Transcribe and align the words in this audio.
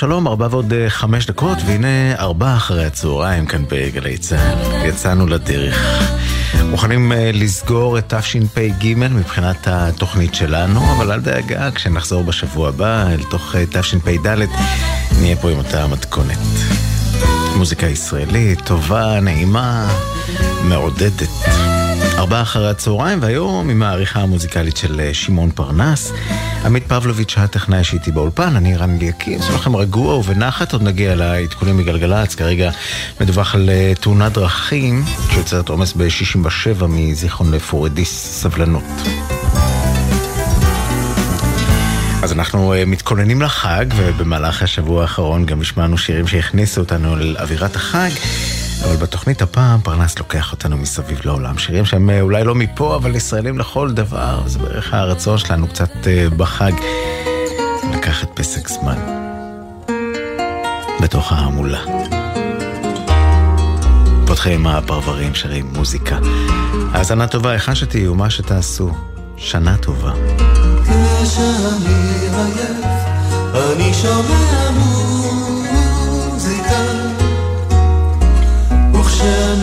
שלום 0.00 0.28
ארבע 0.28 0.48
ועוד 0.50 0.72
אה, 0.72 0.90
חמש 0.90 1.26
דקות, 1.26 1.58
והנה 1.66 2.14
ארבע 2.18 2.56
אחרי 2.56 2.84
הצהריים 2.84 3.46
כאן 3.46 3.64
בגלי 3.68 4.18
צה"ל. 4.18 4.86
יצאנו 4.86 5.26
לדרך. 5.26 6.02
מוכנים 6.64 7.12
אה, 7.12 7.30
לסגור 7.34 7.98
את 7.98 8.14
תשפ"ג 8.14 8.94
מבחינת 8.96 9.68
התוכנית 9.70 10.34
שלנו, 10.34 10.92
אבל 10.92 11.12
אל 11.12 11.20
דאגה, 11.20 11.70
כשנחזור 11.70 12.24
בשבוע 12.24 12.68
הבא 12.68 13.08
אל 13.08 13.22
תוך 13.30 13.54
אה, 13.56 13.64
תשפ"ד, 13.66 14.26
נהיה 15.20 15.36
פה 15.36 15.50
עם 15.50 15.58
אותה 15.58 15.86
מתכונת. 15.86 16.38
מוזיקה 17.56 17.86
ישראלית, 17.86 18.60
טובה, 18.60 19.20
נעימה, 19.20 19.88
מעודדת. 20.64 21.79
ארבעה 22.20 22.42
אחרי 22.42 22.70
הצהריים, 22.70 23.18
והיום 23.22 23.70
עם 23.70 23.82
העריכה 23.82 24.20
המוזיקלית 24.20 24.76
של 24.76 25.00
אה, 25.00 25.14
שמעון 25.14 25.50
פרנס. 25.50 26.12
עמית 26.64 26.86
פבלוביץ' 26.86 27.34
הטכנאי 27.38 27.84
שאיתי 27.84 28.10
באולפן, 28.12 28.56
אני 28.56 28.76
רן 28.76 28.96
אליקים, 28.96 29.38
זה 29.38 29.52
לכם 29.54 29.76
רגוע 29.76 30.14
ובנחת, 30.14 30.72
עוד 30.72 30.82
נגיע 30.82 31.14
לעדכונים 31.14 31.76
מגלגלצ, 31.76 32.34
כרגע 32.34 32.70
מדווח 33.20 33.54
על 33.54 33.70
אה, 33.70 33.92
תאונת 34.00 34.32
דרכים 34.32 35.04
שיוצרת 35.30 35.68
עומס 35.68 35.92
ב-67 35.92 36.86
מזיכרון 36.86 37.50
לפורדיס, 37.50 38.40
סבלנות. 38.42 38.84
אז 42.22 42.32
אנחנו 42.32 42.74
uh, 42.74 42.76
מתכוננים 42.86 43.42
לחג, 43.42 43.86
ובמהלך 43.96 44.62
השבוע 44.62 45.02
האחרון 45.02 45.46
גם 45.46 45.60
השמענו 45.60 45.98
שירים 45.98 46.26
שהכניסו 46.26 46.80
אותנו 46.80 47.16
לאווירת 47.16 47.76
החג. 47.76 48.10
אבל 48.84 48.96
בתוכנית 48.96 49.42
הפעם 49.42 49.80
פרנס 49.80 50.18
לוקח 50.18 50.52
אותנו 50.52 50.76
מסביב 50.76 51.20
לעולם. 51.24 51.58
שירים 51.58 51.84
שהם 51.84 52.10
אה, 52.10 52.20
אולי 52.20 52.44
לא 52.44 52.54
מפה, 52.54 52.96
אבל 52.96 53.16
ישראלים 53.16 53.58
לכל 53.58 53.90
דבר, 53.92 54.42
זה 54.46 54.58
בערך 54.58 54.94
הרצון 54.94 55.38
שלנו 55.38 55.68
קצת 55.68 55.90
uh, 55.92 56.34
בחג. 56.36 56.72
לקחת 57.94 58.28
פסק 58.34 58.68
זמן. 58.68 58.98
בתוך 61.00 61.32
ההמולה. 61.32 61.80
פותחים 64.26 64.66
הפרברים, 64.66 65.34
שרים 65.34 65.66
מוזיקה. 65.72 66.18
האזנה 66.92 67.26
טובה, 67.26 67.50
היכן 67.50 67.74
שתהיו, 67.74 68.14
מה 68.14 68.30
שתעשו. 68.30 68.90
שנה 69.36 69.76
טובה. 69.76 70.12
כשאני 71.22 71.94
עייף, 72.32 72.74
אני 73.54 73.94
שומע 73.94 74.70
מוזיקה, 74.70 75.09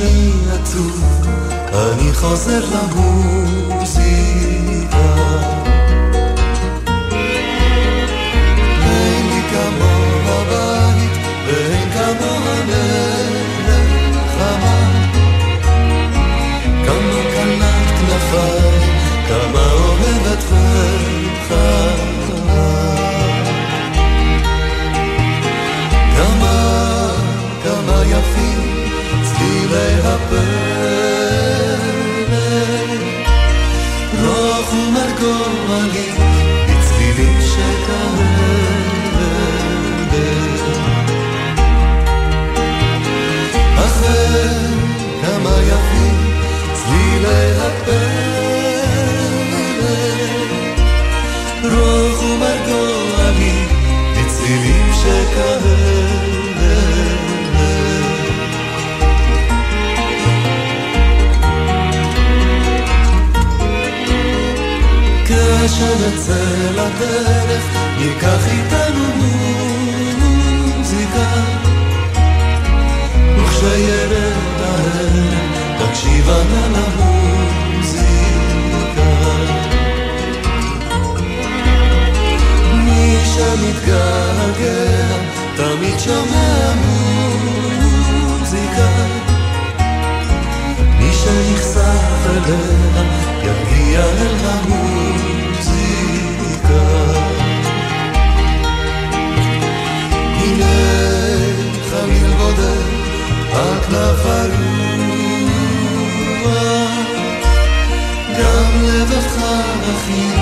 וכשאני 0.08 0.32
עצוב, 0.52 1.02
אני 1.74 2.14
חוזר 2.14 2.64
למוזיקה. 2.66 4.57
the 109.88 109.94
feeling 109.94 110.37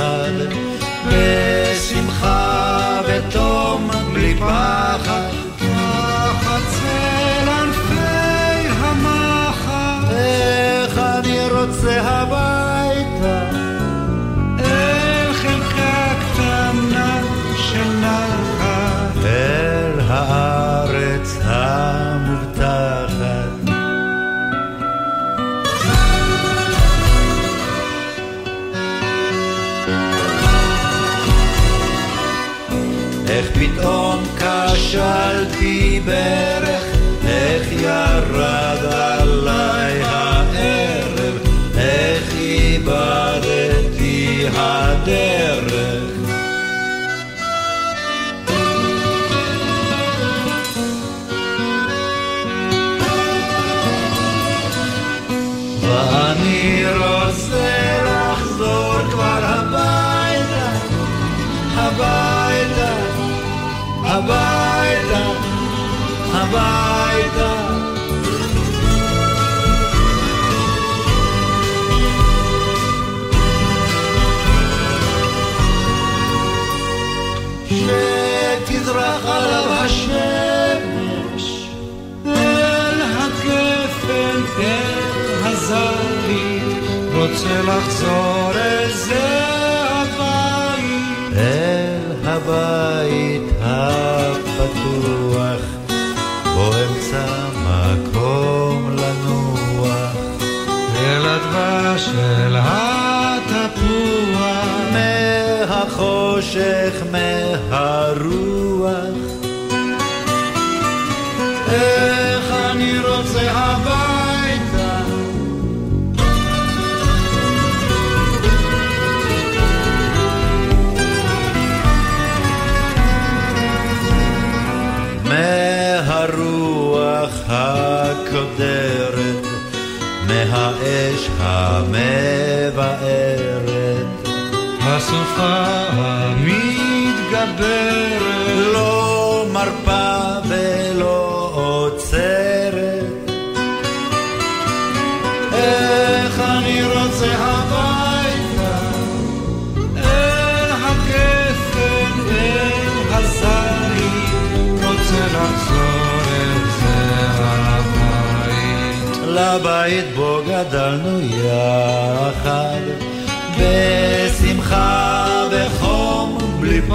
back. 36.05 36.50
רוצה 87.31 87.61
לחזור 87.61 88.51
אל 88.55 88.91
זה 88.91 89.45
הבית. 89.89 91.37
אל 91.37 92.27
הבית 92.27 92.90
המתגברת. 135.41 137.01
לא 138.73 139.45
מרפה 139.53 140.39
ולא 140.47 141.51
עוצרת. 141.53 143.31
איך 145.53 146.39
אני 146.39 146.83
רוצה 146.83 147.27
הביתה, 147.39 148.77
אל 149.97 150.71
הגפן, 150.71 152.13
אל 152.29 153.13
הזית, 153.13 154.33
רוצה 154.85 155.21
לחזור 155.27 156.21
אל 156.31 156.61
זה 156.79 156.99
הבית. 157.61 159.17
לבית 159.27 160.15
בו 160.15 160.41
גדלנו 160.47 161.19
יחד, 161.21 162.81
בשמחה 163.57 165.00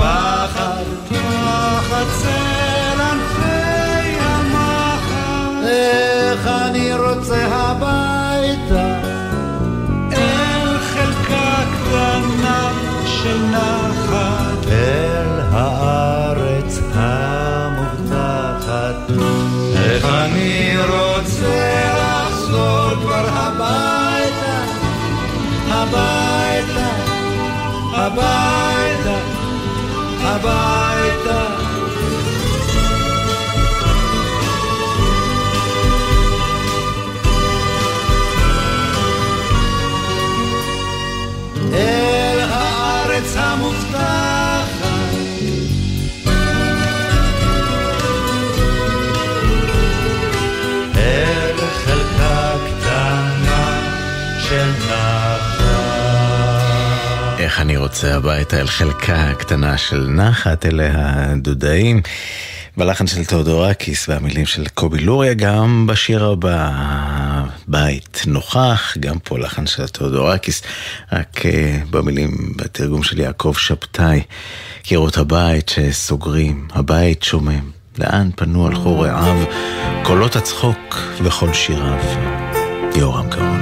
פחד. 0.00 0.84
תחת 1.08 2.06
צל 2.22 3.00
ענפי 3.00 4.18
המחר, 4.20 5.68
איך 5.68 6.46
אני 6.46 6.94
רוצה 6.94 7.46
הביתה, 7.50 8.86
אל 10.12 10.78
חלקה 10.78 11.62
קטנה 11.74 12.72
של 13.06 13.38
נחת. 13.46 14.66
אל 14.70 15.40
הארץ 15.52 16.80
המובטחת. 16.94 18.16
איך 19.76 20.04
אני 20.04 20.76
רוצה 20.78 21.92
לחזור 21.98 22.90
כבר 23.02 23.26
הביתה, 23.28 24.56
הביתה, 25.68 26.88
הביתה, 27.92 28.65
הביתה. 30.36 30.85
איך 57.46 57.60
אני 57.60 57.76
רוצה 57.76 58.16
הביתה 58.16 58.60
אל 58.60 58.66
חלקה 58.66 59.30
הקטנה 59.30 59.78
של 59.78 60.08
נחת, 60.08 60.66
אלה 60.66 60.90
הדודאים. 60.94 62.02
בלחן 62.76 63.06
של 63.06 63.24
תאודורקיס 63.24 64.08
והמילים 64.08 64.46
של 64.46 64.64
קובי 64.74 64.98
לוריה, 64.98 65.34
גם 65.34 65.86
בשיר 65.86 66.24
הבא, 66.24 66.70
בית 67.68 68.22
נוכח, 68.26 68.96
גם 69.00 69.18
פה 69.18 69.38
לחן 69.38 69.66
של 69.66 69.88
תאודורקיס, 69.88 70.62
רק 71.12 71.36
uh, 71.38 71.44
במילים, 71.90 72.52
בתרגום 72.56 73.02
של 73.02 73.20
יעקב 73.20 73.54
שבתאי, 73.58 74.22
קירות 74.82 75.16
הבית 75.16 75.68
שסוגרים, 75.68 76.68
הבית 76.72 77.22
שומם, 77.22 77.70
לאן 77.98 78.30
פנו 78.36 78.66
הלכו 78.66 79.00
רעיו, 79.00 79.44
קולות 80.02 80.36
הצחוק 80.36 80.98
וכל 81.22 81.52
שיריו. 81.52 81.98
יורם 82.96 83.30
גאון. 83.30 83.60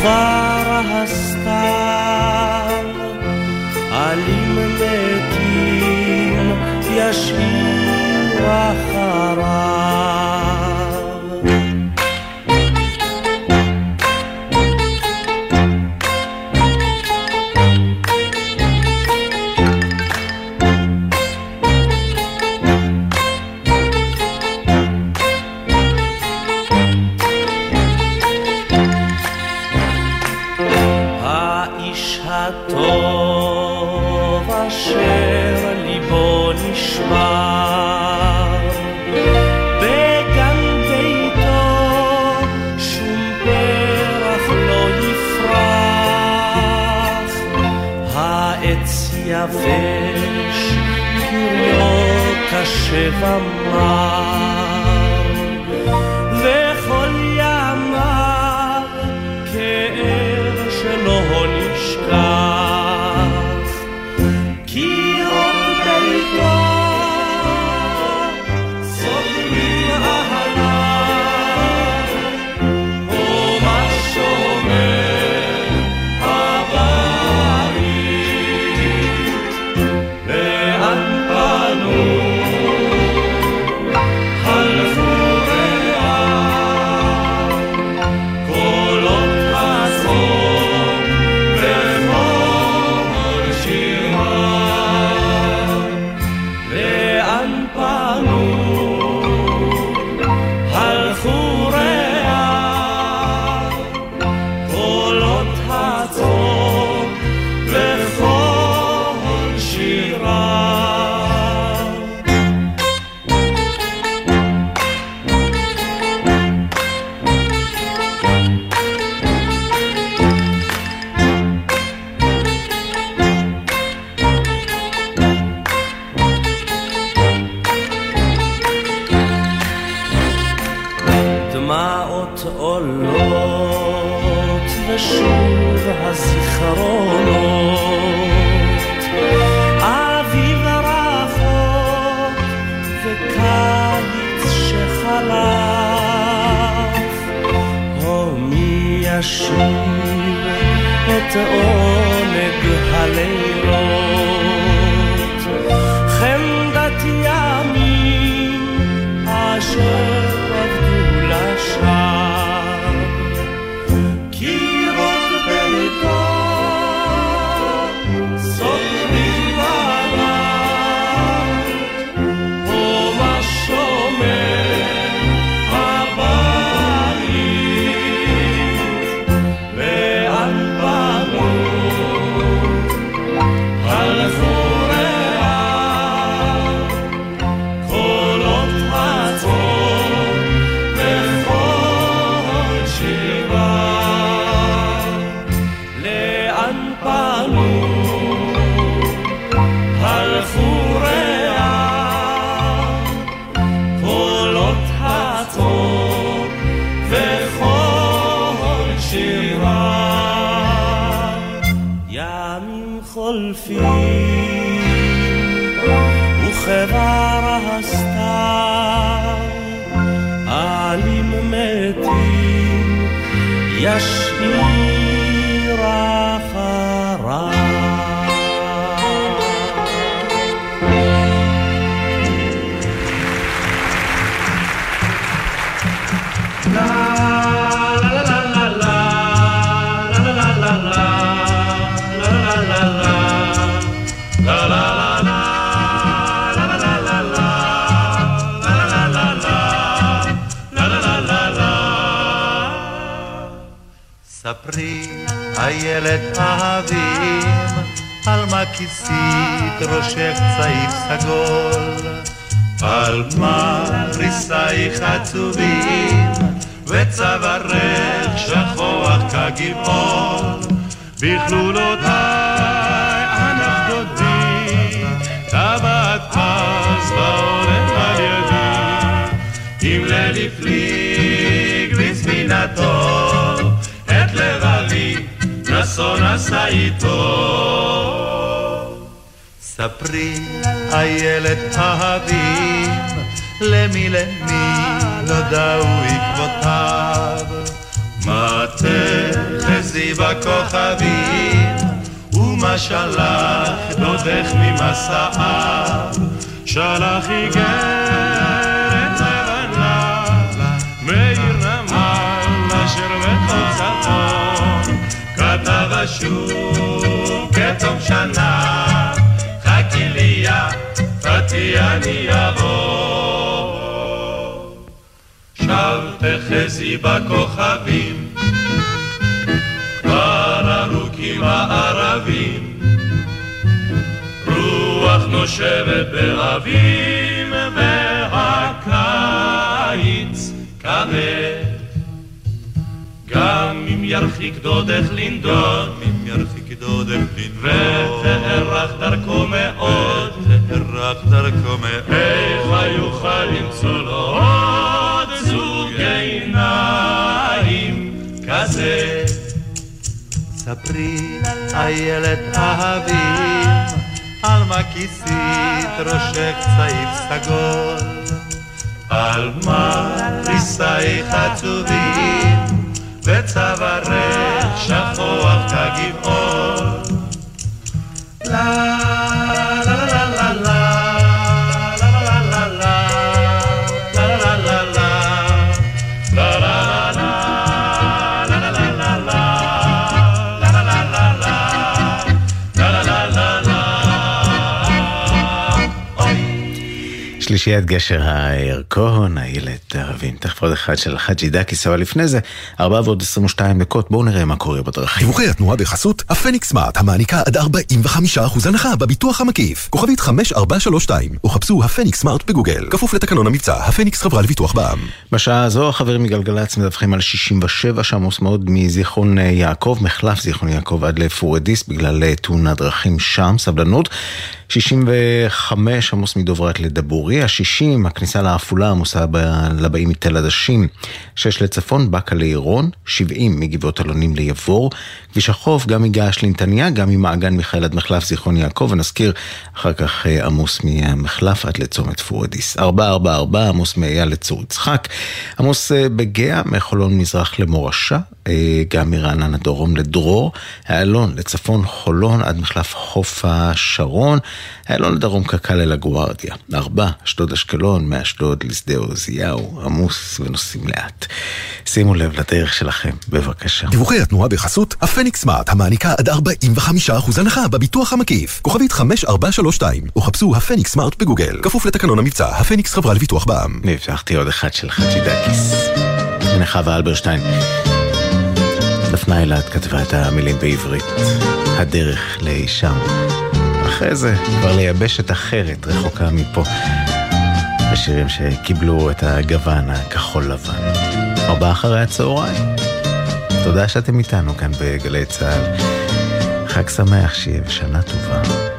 וכבר 0.00 0.80
הסתיו, 1.02 2.86
עלים 3.92 4.56
מתים, 4.74 6.52
ישאיר 6.90 8.38
אחריו. 8.46 9.79
יבש, 49.30 50.74
גיליו 51.30 52.34
קשה 52.50 53.08
ומר. 53.20 54.89
איילת 255.70 256.38
האבים, 256.38 257.68
על 258.26 258.44
מה 258.50 258.62
כיסית 258.76 259.82
ראשך 259.82 260.38
צעיף 260.56 260.90
סגול? 260.90 262.00
על 262.82 263.24
מה 263.36 263.84
ריסייך 264.14 265.00
עצובים, 265.02 266.32
וצווארך 266.86 268.38
שכוח 268.38 269.22
כגבעול, 269.32 270.60
בכלולותיי 271.20 272.19
אסון 286.00 286.22
עשה 286.22 286.66
איתו. 286.66 287.16
ספרי, 289.62 290.34
איילת 290.92 291.76
אהבים, 291.78 292.90
למי 293.60 294.08
למי 294.08 294.74
נודעו 295.26 295.86
עקבותיו. 296.04 297.46
מטה 298.20 299.38
חזי 299.60 300.14
בכוכבים, 300.14 301.76
ומה 302.32 302.78
שלח 302.78 303.70
דודך 303.98 304.54
ממסעיו. 304.54 306.14
שלח 306.66 307.30
איגרת 307.30 307.99
אשוב 316.04 317.50
כתום 317.52 318.00
שנה, 318.00 319.12
חכי 319.62 320.08
לי 320.08 320.44
יפתי 320.46 321.78
אני 321.78 322.28
אבוא. 322.30 323.80
שב 325.54 326.00
תחזי 326.18 326.96
בכוכבים, 326.96 328.34
כבר 330.02 330.84
ארוכים 330.84 331.42
הערבים, 331.42 332.80
רוח 334.46 335.26
נושבת 335.28 336.06
באביב 336.12 337.54
והקיץ 338.86 340.52
כבד, 340.80 341.64
גם 343.26 343.89
ירחיק 344.10 344.54
דודך 344.62 345.06
לנדוד, 345.12 346.02
אם 346.02 346.26
ירחיק 346.26 346.78
דודך 346.80 347.20
לנדוד, 347.36 348.10
ותארך 348.20 348.90
דרכו 349.00 349.46
מאוד, 349.46 350.32
תארך 350.68 351.16
דרכו 351.28 351.78
מאוד, 351.78 352.14
איך 352.14 352.66
יוכל 352.96 353.44
למצוא 353.44 353.98
לו 353.98 354.12
עוד 354.12 355.28
זוג 355.40 356.00
עיניים 356.00 356.94
כזה. 358.48 359.24
ספרי, 360.56 361.38
איילת 361.74 362.56
אהבים, 362.56 363.70
על 364.42 364.64
מה 364.64 364.82
כיסית 364.94 365.90
ראשך 365.98 366.54
צעיף 366.76 367.08
סגול, 367.28 367.98
על 369.10 369.50
מה 369.64 370.16
ריסייך 370.46 371.26
עצובים, 371.34 372.59
וצווארך 373.30 374.08
שכוח 374.76 375.72
כגבעול. 375.72 376.86
לה 378.44 378.50
לה 378.50 379.09
שלישיית 397.50 397.84
גשר 397.84 398.20
הירקון, 398.22 399.38
איילת 399.38 399.96
ערבים, 399.96 400.36
תכף 400.40 400.62
עוד 400.62 400.72
אחד 400.72 400.98
של 400.98 401.18
חאג'י 401.18 401.50
דאקיס, 401.50 401.86
אבל 401.86 402.00
לפני 402.00 402.28
זה, 402.28 402.38
4 402.80 403.00
ועוד 403.04 403.22
22 403.22 403.78
דקות, 403.78 404.10
בואו 404.10 404.22
נראה 404.22 404.44
מה 404.44 404.56
קורה 404.56 404.82
בדרכים. 404.82 405.26
דיווחי 405.26 405.48
התנועה 405.48 405.76
בחסות 405.76 406.22
הפניקס 406.28 406.68
סמארט, 406.68 406.96
המעניקה 406.96 407.42
עד 407.46 407.56
45% 407.56 407.60
הנחה 408.64 408.96
בביטוח 408.96 409.40
המקיף. 409.40 409.88
כוכבית 409.90 410.20
5432, 410.20 411.30
או 411.44 411.48
חפשו 411.48 411.84
הפניקס 411.84 412.20
סמארט 412.20 412.50
בגוגל. 412.50 412.86
כפוף 412.90 413.14
לתקנון 413.14 413.46
המבצע, 413.46 413.76
הפניקס 413.76 414.22
חברה 414.22 414.42
לביטוח 414.42 414.72
בע"מ. 414.72 414.98
בשעה 415.32 415.64
הזו, 415.64 415.88
החברים 415.88 416.22
מגלגלצ 416.22 416.76
מדווחים 416.76 417.14
על 417.14 417.20
67, 417.20 418.04
שעמוס 418.04 418.40
מאוד 418.40 418.70
מזיכרון 418.70 419.38
יעקב, 419.38 419.98
מחלף 420.00 420.40
זיכרון 420.40 420.68
יעקב 420.72 421.04
עד 421.04 421.18
לפורדיס, 421.18 421.84
בגלל 421.88 422.34
תאונת 422.34 422.76
דרכים 422.76 423.18
שם, 423.18 423.54
סבלנות. 423.58 424.08
65 424.70 426.12
עמוס 426.12 426.36
מדוברת 426.36 426.80
לדבורי, 426.80 427.42
ה-60 427.42 428.06
הכניסה 428.06 428.42
לעפולה 428.42 428.90
עמוסה. 428.90 429.24
לבאים 429.78 430.08
מתל 430.08 430.36
עדשים, 430.36 430.88
6 431.36 431.62
לצפון, 431.62 432.10
באקה 432.10 432.34
לעירון, 432.34 432.90
70 433.06 433.60
מגבעות 433.60 434.00
אלונים 434.00 434.34
ליבור, 434.34 434.90
כביש 435.32 435.50
החוף 435.50 435.86
גם 435.86 436.02
מגעש 436.02 436.42
לנתניה, 436.42 436.90
גם 436.90 437.08
ממעגן 437.08 437.54
מיכאל 437.54 437.84
עד 437.84 437.94
מחלף 437.94 438.24
זיכרון 438.24 438.56
יעקב, 438.56 438.88
ונזכיר 438.90 439.32
אחר 439.76 439.92
כך 439.92 440.26
עמוס 440.26 440.80
מהמחלף 440.84 441.66
עד 441.66 441.78
לצומת 441.78 442.20
פורדיס. 442.20 442.78
444 442.78 443.68
עמוס 443.68 443.96
מאייל 443.96 444.28
לצור 444.28 444.62
יצחק, 444.62 445.08
עמוס 445.60 445.92
בגאה 445.92 446.62
מחולון 446.66 447.18
מזרח 447.18 447.58
למורשה, 447.58 448.18
גם 448.88 449.10
מרעננה 449.10 449.58
דרום 449.58 449.96
לדרור, 449.96 450.52
איילון 450.88 451.34
לצפון 451.36 451.86
חולון 451.86 452.42
עד 452.42 452.58
מחלף 452.58 452.94
חוף 452.94 453.44
השרון, 453.44 454.38
איילון 454.90 455.14
לדרום 455.14 455.44
קק"ל 455.44 455.80
אל 455.80 455.92
הגוארדיה, 455.92 456.54
ארבע, 456.74 457.08
אשדוד 457.24 457.52
אשקלון, 457.52 458.06
מאשדוד 458.06 458.64
לשדה 458.64 458.96
עוזיהו, 458.96 459.80
עמוס 459.84 460.40
ונוסעים 460.40 460.88
לאט. 460.88 461.26
שימו 461.86 462.14
לב 462.14 462.40
לדרך 462.40 462.74
שלכם, 462.74 463.10
בבקשה. 463.28 463.88
דיווחי 463.88 464.20
התנועה 464.20 464.48
בחסות 464.48 464.94
הפניקס 465.00 465.40
סמארט, 465.40 465.68
המעניקה 465.68 466.14
עד 466.18 466.28
45% 466.28 466.32
הנחה 467.40 467.68
בביטוח 467.68 468.12
המקיף. 468.12 468.60
כוכבית 468.62 468.92
5432, 468.92 470.02
או 470.16 470.20
חפשו 470.20 470.56
הפניקס 470.56 470.92
סמארט 470.92 471.18
בגוגל. 471.18 471.60
כפוף 471.62 471.86
לתקנון 471.86 472.18
המבצע, 472.18 472.48
הפניקס 472.48 472.94
חברה 472.94 473.14
לביטוח 473.14 473.44
בע"מ. 473.44 473.80
והבטחתי 473.84 474.34
עוד 474.34 474.48
אחד 474.48 474.72
של 474.72 474.90
חאג'י 474.90 475.20
דאקיס. 475.20 475.72
נחווה 476.60 476.96
אלברשטיין. 476.96 477.40
דפנה 479.20 479.40
אילת 479.40 479.68
כתבה 479.68 480.02
את 480.02 480.14
המילים 480.14 480.56
בעברית, 480.58 481.04
הדרך 481.78 482.38
לאי 482.42 482.68
שם. 482.68 482.98
אחרי 483.86 484.16
זה 484.16 484.34
כבר 484.46 484.76
ליבשת 484.76 485.30
אחרת, 485.30 485.86
רחוקה 485.86 486.30
מפה. 486.30 486.62
בשירים 487.92 488.28
שקיבלו 488.28 489.10
את 489.10 489.22
הגוון 489.22 489.90
הכחול 489.90 490.52
לבן. 490.52 490.92
ארבעה 491.38 491.72
אחרי 491.72 492.02
הצהריים. 492.02 492.76
תודה 493.64 493.88
שאתם 493.88 494.18
איתנו 494.18 494.56
כאן 494.56 494.70
בגלי 494.80 495.26
צה"ל. 495.26 495.76
חג 496.68 496.88
שמח 496.88 497.34
שיהיה 497.34 497.60
ושנה 497.66 498.02
טובה. 498.02 498.69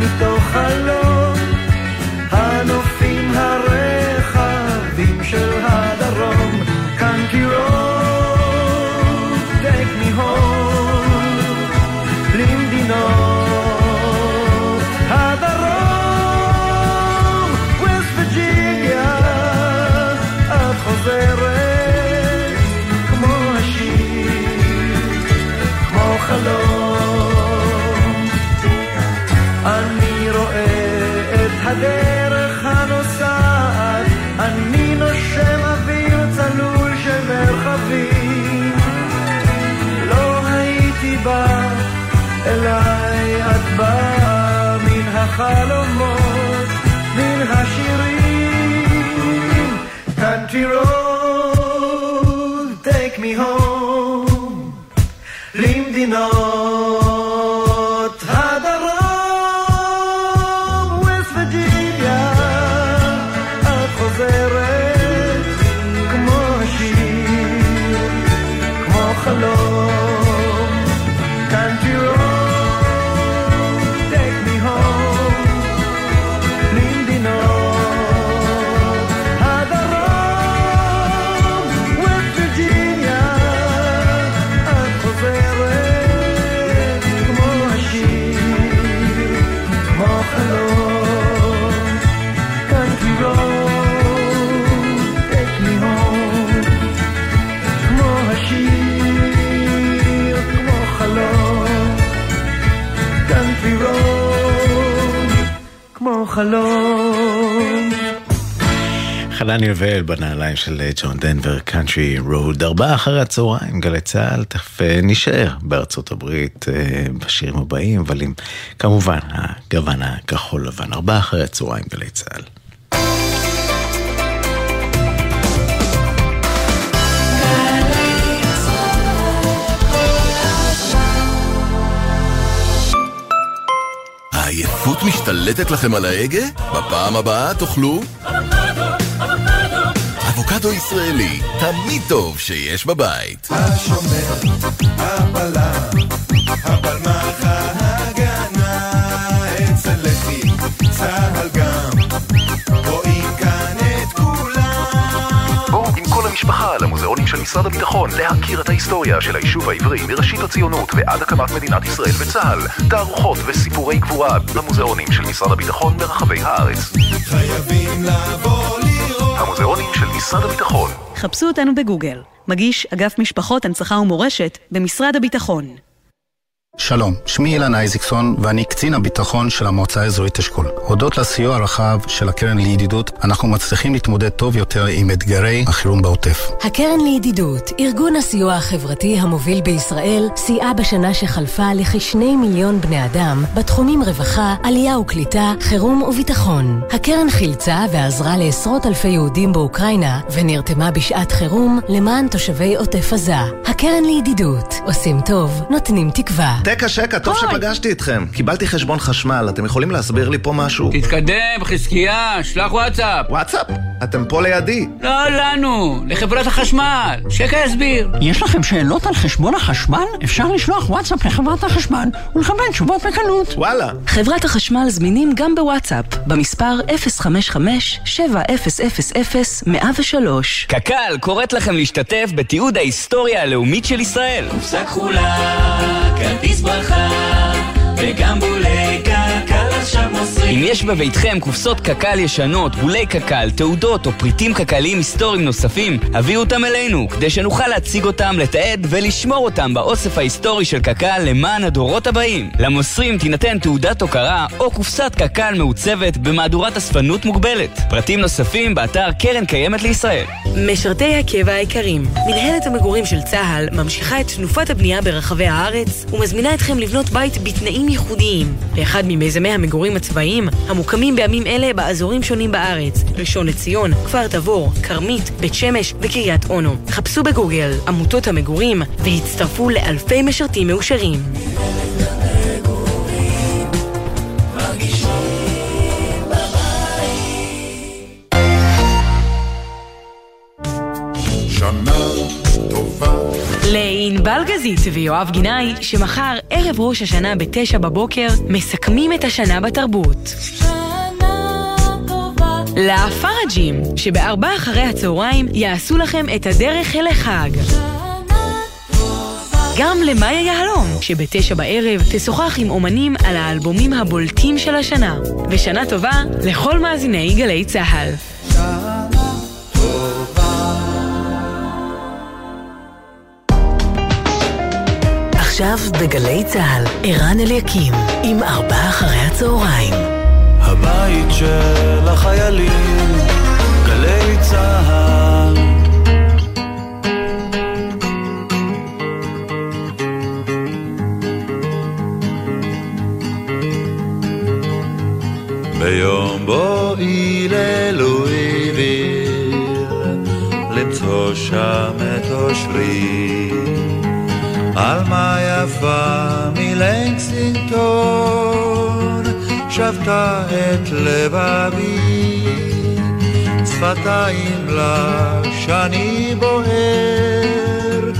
מתוך 0.00 0.42
חלום, 0.42 1.19
חנן 109.50 109.64
יובל 109.64 110.02
בנעליים 110.02 110.56
של 110.56 110.90
ג'ון 110.96 111.16
דנבר, 111.18 111.58
קאנטרי 111.58 112.18
רוד, 112.18 112.62
ארבעה 112.62 112.94
אחרי 112.94 113.20
הצהריים, 113.20 113.80
גלי 113.80 114.00
צה"ל, 114.00 114.44
תכף 114.44 114.82
אה, 114.82 115.00
נישאר 115.02 115.54
בארצות 115.62 116.10
הברית 116.10 116.66
אה, 116.68 117.06
בשירים 117.12 117.56
הבאים, 117.56 118.00
אבל 118.00 118.22
עם 118.22 118.34
כמובן 118.78 119.18
הגוון 119.30 120.02
הכחול 120.02 120.66
לבן, 120.66 120.92
ארבעה 120.92 121.18
אחרי 121.18 121.42
הצהריים, 121.44 121.84
גלי 121.90 122.10
צה"ל. 122.10 122.42
העייפות 134.32 135.02
משתלטת 135.02 135.70
לכם 135.70 135.94
על 135.94 136.04
ההגה? 136.04 136.46
בפעם 136.72 137.16
הבאה 137.16 137.54
תאכלו... 137.54 138.00
אבוקדו 140.30 140.72
ישראלי, 140.72 141.40
תמיד 141.60 142.02
טוב 142.08 142.38
שיש 142.38 142.86
בבית. 142.86 143.48
השומר, 143.50 144.34
הבלם, 144.98 146.06
הבלמח 146.64 147.44
ההגנה, 147.44 148.90
אצל 149.54 149.94
לחי, 150.02 150.40
צהל 150.90 151.48
גם, 151.54 151.90
רואים 152.86 153.24
כאן 153.38 153.76
את 153.78 154.12
כולם. 154.12 155.56
בואו 155.70 155.86
עם 155.96 156.04
כל 156.10 156.28
המשפחה 156.28 156.76
למוזיאונים 156.80 157.26
של 157.26 157.40
משרד 157.40 157.66
הביטחון 157.66 158.10
להכיר 158.10 158.60
את 158.60 158.68
ההיסטוריה 158.68 159.20
של 159.20 159.36
היישוב 159.36 159.68
העברי 159.68 160.06
מראשית 160.08 160.40
הציונות 160.40 160.94
ועד 160.94 161.22
הקמת 161.22 161.50
מדינת 161.50 161.84
ישראל 161.84 162.12
וצה"ל. 162.18 162.88
תערוכות 162.90 163.38
וסיפורי 163.46 163.98
גבורה 163.98 164.38
במוזיאונים 164.54 165.12
של 165.12 165.22
משרד 165.22 165.52
הביטחון 165.52 165.96
ברחבי 165.96 166.40
הארץ. 166.40 166.92
חייבים 167.24 168.04
לבוא. 168.04 168.99
המוזיאונים 169.40 169.90
של 169.94 170.06
משרד 170.16 170.42
הביטחון. 170.44 170.90
חפשו 171.16 171.46
אותנו 171.46 171.74
בגוגל. 171.74 172.22
מגיש 172.48 172.86
אגף 172.94 173.18
משפחות, 173.18 173.64
הנצחה 173.64 173.98
ומורשת 173.98 174.58
במשרד 174.70 175.16
הביטחון. 175.16 175.76
שלום, 176.80 177.14
שמי 177.26 177.54
אילן 177.54 177.74
אייזיקסון 177.74 178.36
ואני 178.38 178.64
קצין 178.64 178.94
הביטחון 178.94 179.50
של 179.50 179.66
המועצה 179.66 180.02
האזורית 180.02 180.38
אשכול. 180.38 180.66
הודות 180.76 181.18
לסיוע 181.18 181.56
הרחב 181.56 181.98
של 182.06 182.28
הקרן 182.28 182.58
לידידות, 182.58 183.10
אנחנו 183.24 183.48
מצליחים 183.48 183.92
להתמודד 183.92 184.28
טוב 184.28 184.56
יותר 184.56 184.86
עם 184.86 185.10
אתגרי 185.10 185.64
החירום 185.68 186.02
בעוטף. 186.02 186.50
הקרן 186.62 187.00
לידידות, 187.04 187.70
ארגון 187.80 188.16
הסיוע 188.16 188.54
החברתי 188.54 189.18
המוביל 189.18 189.60
בישראל, 189.60 190.28
סייעה 190.36 190.74
בשנה 190.74 191.14
שחלפה 191.14 191.74
לכשני 191.74 192.36
מיליון 192.36 192.80
בני 192.80 193.04
אדם 193.04 193.44
בתחומים 193.54 194.02
רווחה, 194.02 194.54
עלייה 194.62 194.98
וקליטה, 194.98 195.52
חירום 195.60 196.02
וביטחון. 196.02 196.80
הקרן 196.92 197.30
חילצה 197.30 197.84
ועזרה 197.92 198.36
לעשרות 198.36 198.86
אלפי 198.86 199.08
יהודים 199.08 199.52
באוקראינה 199.52 200.20
ונרתמה 200.32 200.90
בשעת 200.90 201.32
חירום 201.32 201.80
למען 201.88 202.28
תושבי 202.28 202.76
עוטף 202.76 203.12
עזה. 203.12 203.34
הקרן 203.66 204.04
לידידות, 204.04 204.74
עושים 204.86 205.20
טוב, 205.20 205.62
נותנים 205.70 206.10
תקווה. 206.10 206.56
תקה 206.74 206.88
שקה, 206.88 207.18
טוב 207.18 207.36
שפגשתי 207.40 207.92
אתכם. 207.92 208.26
קיבלתי 208.32 208.66
חשבון 208.66 208.98
חשמל, 208.98 209.46
אתם 209.48 209.64
יכולים 209.64 209.90
להסביר 209.90 210.28
לי 210.28 210.38
פה 210.38 210.52
משהו? 210.52 210.90
תתקדם, 210.92 211.64
חזקיה, 211.64 212.38
שלח 212.42 212.72
וואטסאפ. 212.72 213.26
וואטסאפ? 213.28 213.66
אתם 214.02 214.24
פה 214.28 214.42
לידי. 214.42 214.86
לא 215.00 215.30
לנו, 215.30 216.04
לחברת 216.06 216.46
החשמל. 216.46 217.20
שקה 217.30 217.56
יסביר. 217.66 218.10
יש 218.20 218.42
לכם 218.42 218.62
שאלות 218.62 219.06
על 219.06 219.14
חשבון 219.14 219.54
החשמל? 219.54 220.04
אפשר 220.24 220.48
לשלוח 220.48 220.90
וואטסאפ 220.90 221.24
לחברת 221.24 221.64
החשמל 221.64 222.08
ולקבל 222.36 222.64
תשובות 222.70 223.02
בקלות. 223.06 223.54
וואלה. 223.56 223.90
חברת 224.06 224.44
החשמל 224.44 224.84
זמינים 224.88 225.32
גם 225.34 225.54
בוואטסאפ, 225.54 226.04
במספר 226.26 226.78
055-7000-103. 226.88 226.92
קק"ל 230.68 231.18
קוראת 231.20 231.52
לכם 231.52 231.74
להשתתף 231.74 232.30
בתיעוד 232.34 232.76
ההיסטוריה 232.76 233.42
הלאומית 233.42 233.84
של 233.84 234.00
ישראל. 234.00 234.48
קופסה 234.50 234.84
כחולה, 234.84 235.36
כרטיס 236.18 236.59
ברכה, 236.62 237.08
וגם 238.00 238.40
בולי 238.40 239.02
קק"ל 239.04 239.70
אם 240.50 240.60
יש 240.62 240.84
בביתכם 240.84 241.40
קופסות 241.40 241.80
קק"ל 241.80 242.18
ישנות, 242.18 242.74
בולי 242.74 243.06
קק"ל, 243.06 243.50
תעודות 243.50 244.06
או 244.06 244.12
פריטים 244.12 244.54
קק"ליים 244.54 244.98
היסטוריים 244.98 245.44
נוספים, 245.44 245.98
הביאו 246.14 246.40
אותם 246.40 246.64
אלינו, 246.64 247.08
כדי 247.08 247.30
שנוכל 247.30 247.68
להציג 247.68 248.04
אותם, 248.04 248.36
לתעד 248.38 248.86
ולשמור 248.90 249.44
אותם 249.44 249.74
באוסף 249.74 250.18
ההיסטורי 250.18 250.64
של 250.64 250.80
קק"ל 250.80 251.22
למען 251.24 251.64
הדורות 251.64 252.06
הבאים. 252.06 252.50
למוסרים 252.58 253.18
תינתן 253.18 253.58
תעודת 253.58 254.02
הוקרה 254.02 254.46
או 254.58 254.70
קופסת 254.70 255.14
קק"ל 255.14 255.54
מעוצבת 255.58 256.16
במהדורת 256.16 256.76
אספנות 256.76 257.24
מוגבלת. 257.24 257.80
פרטים 257.90 258.20
נוספים 258.20 258.74
באתר 258.74 259.12
קרן 259.18 259.44
קיימת 259.44 259.82
לישראל. 259.82 260.24
משרתי 260.66 261.14
הקבע 261.14 261.52
היקרים, 261.52 262.02
מנהלת 262.26 262.66
המגורים 262.66 263.06
של 263.06 263.22
צה"ל 263.22 263.68
ממשיכה 263.72 264.20
את 264.20 264.26
תנופת 264.36 264.70
הבנייה 264.70 265.02
ברחבי 265.02 265.46
הארץ 265.46 266.06
ומזמינה 266.12 266.54
אתכם 266.54 266.78
לבנות 266.78 267.10
בית 267.10 267.38
בתנאים 267.38 267.88
ייחודיים 267.90 268.56
באחד 268.74 269.02
ממיזמי 269.06 269.48
המגורים 269.48 269.96
הצבאיים 269.96 270.48
המוקמים 270.68 271.16
בימים 271.16 271.46
אלה 271.46 271.72
באזורים 271.72 272.22
שונים 272.22 272.52
בארץ 272.52 273.04
ראשון 273.16 273.46
לציון, 273.46 273.94
כפר 273.94 274.28
תבור, 274.28 274.72
כרמית, 274.82 275.30
בית 275.40 275.54
שמש 275.54 275.94
וקריית 276.00 276.50
אונו. 276.50 276.76
חפשו 276.88 277.22
בגוגל 277.22 277.70
עמותות 277.88 278.28
המגורים 278.28 278.82
והצטרפו 278.98 279.70
לאלפי 279.70 280.22
משרתים 280.22 280.66
מאושרים. 280.66 281.22
לענבל 294.00 294.42
גזית 294.46 294.78
ויואב 294.92 295.30
גינאי, 295.30 295.74
שמחר 295.80 296.38
ערב 296.50 296.80
ראש 296.80 297.02
השנה 297.02 297.36
בתשע 297.36 297.78
בבוקר, 297.78 298.26
מסכמים 298.48 299.12
את 299.12 299.24
השנה 299.24 299.60
בתרבות. 299.60 300.34
לפראג'ים, 302.76 303.82
שבארבע 303.96 304.56
אחרי 304.56 304.82
הצהריים 304.82 305.46
יעשו 305.52 305.98
לכם 305.98 306.26
את 306.36 306.46
הדרך 306.46 306.96
אל 306.96 307.06
החג. 307.06 307.50
גם 309.78 309.98
למאיה 310.02 310.40
יהלום, 310.40 310.86
שבתשע 311.00 311.54
בערב 311.54 312.02
תשוחח 312.12 312.58
עם 312.58 312.70
אומנים 312.70 313.16
על 313.24 313.36
האלבומים 313.36 313.92
הבולטים 313.92 314.58
של 314.58 314.74
השנה. 314.74 315.18
ושנה 315.50 315.86
טובה 315.86 316.22
לכל 316.44 316.78
מאזיני 316.78 317.34
גלי 317.34 317.64
צה"ל. 317.64 318.14
עכשיו 325.60 326.00
בגלי 326.00 326.44
צה"ל, 326.44 326.84
ערן 327.04 327.40
אליקים, 327.40 327.92
עם 328.22 328.42
ארבעה 328.42 328.88
אחרי 328.88 329.16
הצהריים. 329.16 329.94
הבית 330.60 331.26
של 331.30 332.08
החיילים, 332.08 333.08
גלי 333.86 334.36
צה"ל. 334.40 335.54
ביום 345.78 346.46
בו 346.46 346.94
היללו 346.98 348.26
העביר, 348.28 349.54
למצוא 350.70 351.34
שם 351.34 351.92
את 351.98 352.30
אושרי. 352.30 353.79
עלמה 354.76 355.38
יפה 355.40 356.26
מלקסינגטון, 356.54 359.24
שבתה 359.70 360.42
את 360.48 360.90
לבבי, 360.90 362.44
שפתיים 363.66 364.66
לשני 364.68 366.34
בוער, 366.38 368.10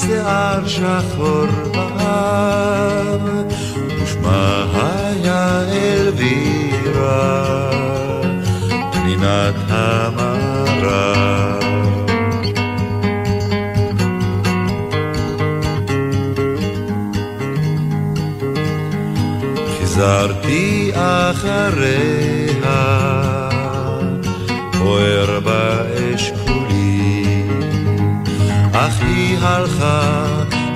שיער 0.00 0.66
שחור 0.66 1.46
באב, 1.72 3.22
ושמה 4.02 4.66
היה 4.74 5.60
אלבירה, 5.72 7.44
פנינת 8.92 9.67
אחריה, 21.48 23.48
בוער 24.78 25.40
באש 25.40 26.32
כולי, 26.46 27.42
אך 28.72 29.02
היא 29.02 29.38
הלכה 29.38 30.26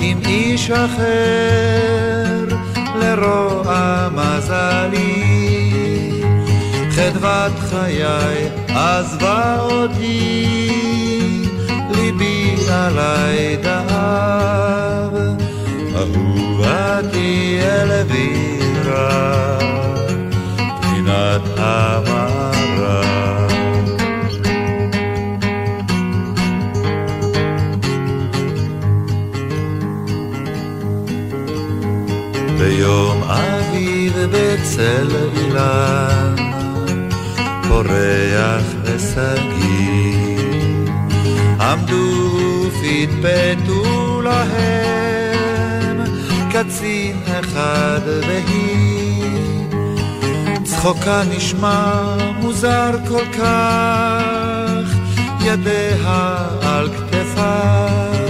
עם 0.01 0.21
איש 0.27 0.71
אחר, 0.71 2.57
לרוע 3.01 4.09
מזלי. 4.15 5.23
חדוות 6.91 7.53
חיי 7.71 8.49
עזבה 8.69 9.57
אותי, 9.61 10.71
ליבי 11.95 12.55
עלי 12.71 13.57
דאב, 13.63 15.15
אהובתי 15.97 17.59
אלווירה, 17.63 19.62
המערב. 21.73 23.53
ביום 32.59 33.23
אביב 33.23 34.13
בצל 34.33 35.09
אילן, 35.37 36.35
פורח 37.69 38.65
ושגיא, 38.85 40.39
עמדו 41.61 42.69
ופטפטו 42.69 44.23
להם, 44.23 46.01
קצין 46.53 47.17
אחד 47.27 48.01
והיא, 48.27 48.92
צחוקה 50.83 51.23
נשמע 51.31 52.17
מוזר 52.41 52.91
כל 53.09 53.25
כך, 53.39 54.97
ידיה 55.41 56.37
על 56.63 56.89
כתפיו, 56.89 58.29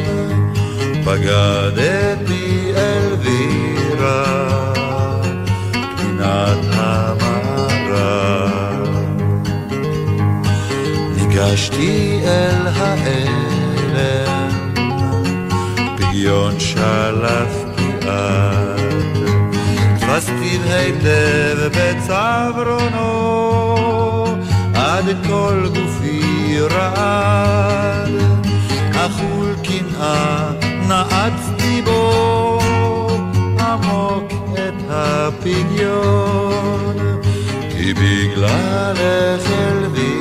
בגדתי 1.07 2.73
אלווירה, 2.77 4.25
פנינת 5.97 6.59
המערב. 6.73 8.17
ניגשתי 11.17 12.21
אל 12.25 12.67
העלם, 12.67 14.51
פגיון 15.97 16.61
שלפתי 16.61 18.09
עד, 18.09 18.72
תפסתי 20.23 20.59
היטב 20.71 21.59
בצווארונו, 21.75 23.09
עד 24.75 25.05
כל 25.27 25.69
גופי 25.75 26.59
רעד, 26.61 28.11
אכול 28.93 29.55
קנאה 29.63 30.51
נעצתי 30.89 31.83
בו, 31.85 32.59
עמוק 33.61 34.33
את 34.53 34.75
הפגיון, 34.91 36.97
כי 37.71 37.95
בגללך 37.95 39.51
אלבירה, 39.51 40.12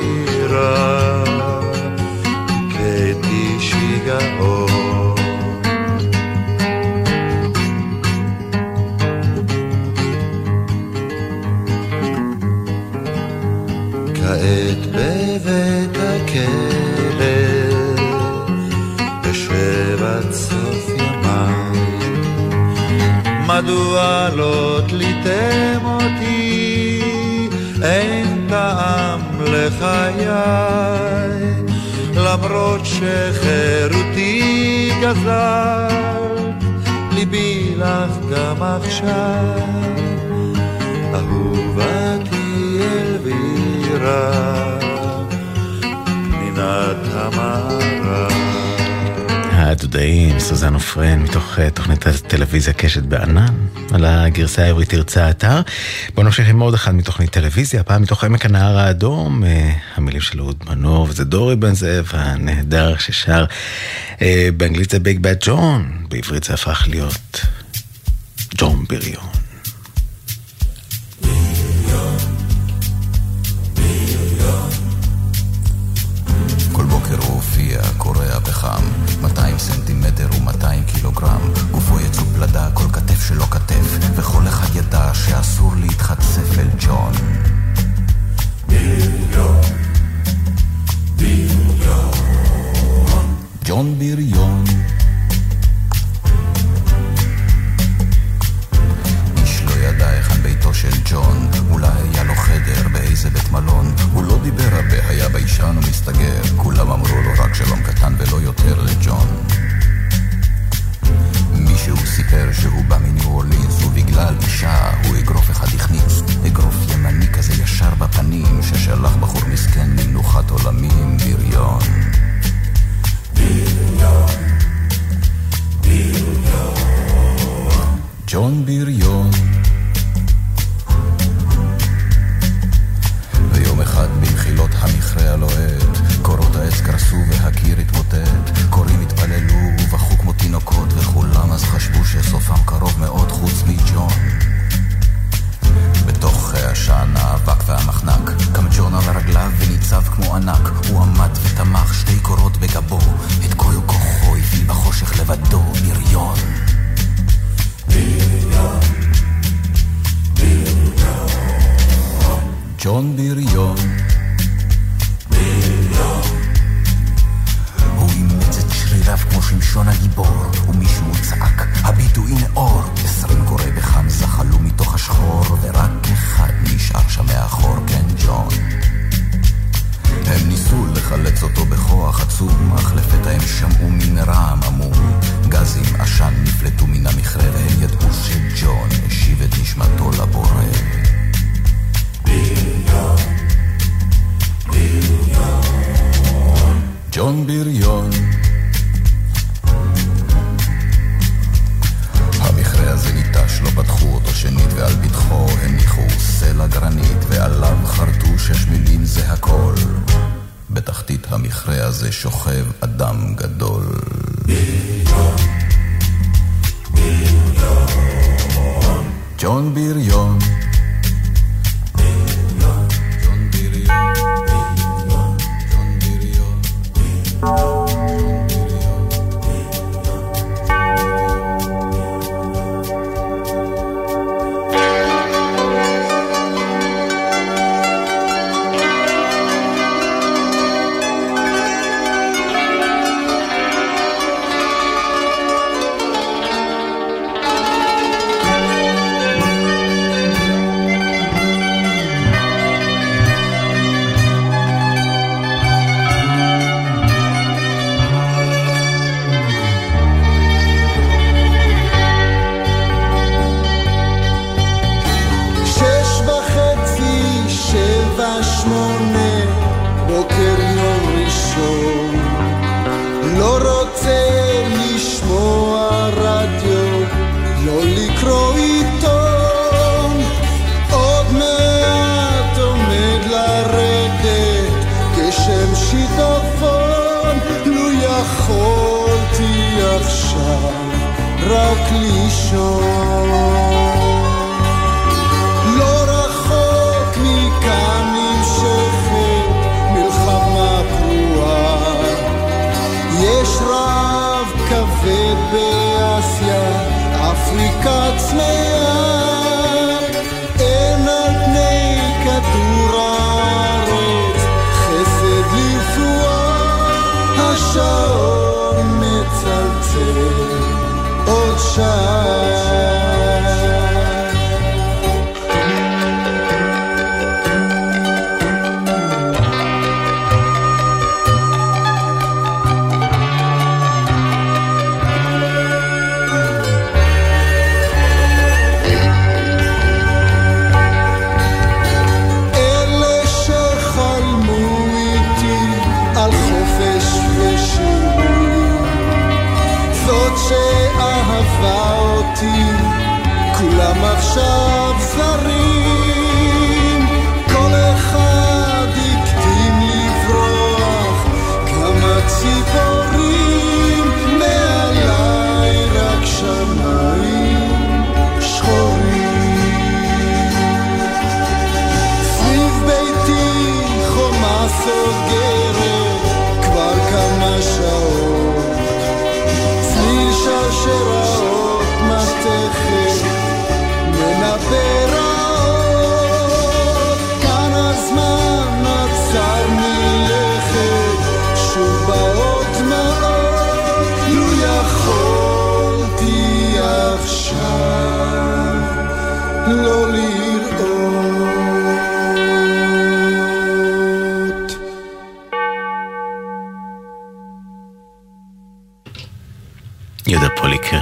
מדוע 23.92 24.28
לא 24.36 24.80
תליתם 24.88 25.84
אותי, 25.84 27.00
אין 27.82 28.46
טעם 28.48 29.20
לחיי, 29.40 30.26
למרות 32.16 32.80
שחירותי 32.86 34.40
גזל, 35.02 36.40
ליבי 37.12 37.74
לך 37.76 38.10
גם 38.30 38.62
עכשיו. 38.62 39.58
אהובתי 41.14 42.78
אלבירה, 42.80 44.32
פנינת 46.30 46.96
המערב. 47.12 48.51
הדודאים, 49.72 50.40
סוזן 50.40 50.74
ופרן, 50.74 51.22
מתוך 51.22 51.58
uh, 51.58 51.70
תוכנית 51.74 52.06
הטלוויזיה 52.06 52.72
קשת 52.72 53.02
בענן, 53.02 53.54
על 53.92 54.04
הגרסה 54.04 54.62
העברית 54.62 54.88
תרצה 54.88 55.26
האתר. 55.26 55.60
בואו 56.14 56.26
נמשיך 56.26 56.48
עם 56.48 56.60
עוד 56.60 56.74
אחד 56.74 56.94
מתוכנית 56.94 57.30
טלוויזיה, 57.30 57.80
הפעם 57.80 58.02
מתוך 58.02 58.24
עמק 58.24 58.44
הנהר 58.44 58.78
האדום, 58.78 59.42
uh, 59.42 59.46
המילים 59.96 60.20
של 60.20 60.40
אהוד 60.40 60.56
מנור, 60.66 61.06
וזה 61.10 61.24
דורי 61.24 61.56
בן 61.56 61.74
זאב 61.74 62.10
הנהדר 62.12 62.96
ששר, 62.98 63.44
uh, 64.16 64.22
באנגלית 64.56 64.90
זה 64.90 64.98
ביג 64.98 65.18
בד 65.18 65.36
ג'ון, 65.40 66.06
בעברית 66.08 66.44
זה 66.44 66.54
הפך 66.54 66.84
להיות 66.88 67.40
ג'ון 68.58 68.84
בריון. 68.88 69.41
הופיע, 77.72 77.92
קורע 77.98 78.40
פחם, 78.40 78.84
200 79.22 79.58
סנטימטר 79.58 80.28
ו-200 80.30 80.92
קילוגרם, 80.92 81.40
גופו 81.70 82.00
יצוא 82.00 82.24
פלדה, 82.34 82.68
כל 82.74 82.84
כתף 82.92 83.28
שלו 83.28 83.44
כתף, 83.50 83.98
וכל 84.16 84.48
אחד 84.48 84.76
ידע 84.76 85.14
שאסור 85.14 85.72
להתחצף 85.80 86.58
אל 86.58 86.68
ג'ון. 86.78 87.12
ג'ון 93.64 93.98
בריון. 93.98 94.64
איש 99.36 99.62
לא 99.62 99.72
ידע 99.72 100.08
היכן 100.08 100.42
ביתו 100.42 100.74
של 100.74 100.92
ג'ון, 101.04 101.50
אולי 101.70 101.88
היה 102.12 102.24
לו 102.24 102.34
חדר 102.34 102.88
באיזה 102.92 103.30
בית 103.30 103.52
מלון. 103.52 103.71
קטן 108.12 108.24
ולא 108.34 108.40
יותר 108.40 108.82
לג'ון. 108.82 109.26
מישהו 111.54 111.96
סיפר 111.96 112.48
שהוא 112.52 112.84
בא 112.88 112.98
מניו 112.98 113.24
אורלינס, 113.24 113.82
ובגלל 113.82 114.34
אישה 114.42 114.90
הוא 115.04 115.16
אגרוף 115.18 115.50
אחד 115.50 115.66
הכניס. 115.74 116.22
אגרוף 116.46 116.74
ימני 116.94 117.28
כזה 117.28 117.62
ישר 117.62 117.94
בפנים, 117.98 118.62
ששלח 118.62 119.16
בחור 119.16 119.40
מסכן 119.52 119.90
למנוחת 119.98 120.50
עולמים. 120.50 121.16
בריון, 121.16 121.80
יהודה 410.32 410.48
פוליקר, 410.56 411.00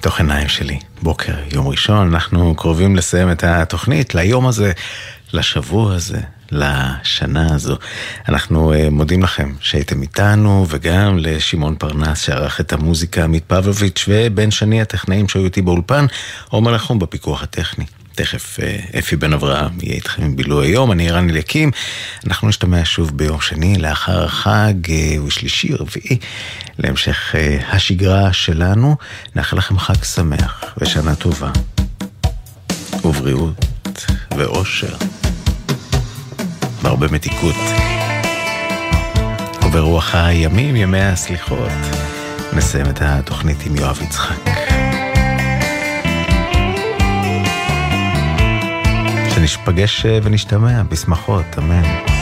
תוך 0.00 0.18
עיניים 0.18 0.48
שלי, 0.48 0.78
בוקר, 1.02 1.34
יום 1.52 1.68
ראשון, 1.68 2.14
אנחנו 2.14 2.54
קרובים 2.54 2.96
לסיים 2.96 3.30
את 3.30 3.44
התוכנית 3.44 4.14
ליום 4.14 4.46
הזה, 4.46 4.72
לשבוע 5.32 5.94
הזה, 5.94 6.20
לשנה 6.52 7.54
הזו. 7.54 7.76
אנחנו 8.28 8.72
uh, 8.72 8.76
מודים 8.90 9.22
לכם 9.22 9.52
שהייתם 9.60 10.02
איתנו, 10.02 10.66
וגם 10.68 11.18
לשמעון 11.18 11.74
פרנס 11.74 12.20
שערך 12.20 12.60
את 12.60 12.72
המוזיקה, 12.72 13.24
עמית 13.24 13.44
פבלוביץ' 13.44 14.04
ובן 14.08 14.50
שני 14.50 14.82
הטכנאים 14.82 15.28
שהיו 15.28 15.44
איתי 15.44 15.62
באולפן, 15.62 16.06
עומר 16.48 16.72
לחום 16.72 16.98
בפיקוח 16.98 17.42
הטכני. 17.42 17.84
תכף 18.22 18.58
uh, 18.58 18.98
אפי 18.98 19.16
בן 19.16 19.32
אברהם 19.32 19.70
יהיה 19.82 19.94
איתכם 19.94 20.22
עם 20.22 20.36
בילוי 20.36 20.66
היום, 20.66 20.92
אני 20.92 21.10
רן 21.10 21.30
אליקים. 21.30 21.70
אנחנו 22.26 22.48
נשתמע 22.48 22.80
שוב 22.84 23.16
ביום 23.16 23.40
שני 23.40 23.78
לאחר 23.78 24.24
החג 24.24 24.72
uh, 24.86 25.20
ושלישי, 25.26 25.74
רביעי, 25.74 26.18
להמשך 26.78 27.34
uh, 27.34 27.64
השגרה 27.74 28.32
שלנו. 28.32 28.96
נאחל 29.34 29.56
לכם 29.56 29.78
חג 29.78 30.04
שמח 30.04 30.64
ושנה 30.78 31.14
טובה, 31.14 31.50
ובריאות 33.04 34.06
ואושר, 34.36 34.96
והרבה 36.82 37.08
מתיקות. 37.08 37.56
וברוח 39.66 40.14
הימים, 40.14 40.76
ימי 40.76 41.00
הסליחות, 41.00 41.72
נסיים 42.52 42.86
את 42.86 42.98
התוכנית 43.02 43.66
עם 43.66 43.76
יואב 43.76 43.98
יצחק. 44.02 44.79
שנשפגש 49.34 50.06
ונשתמע 50.22 50.82
בשמחות, 50.82 51.58
אמן. 51.58 52.19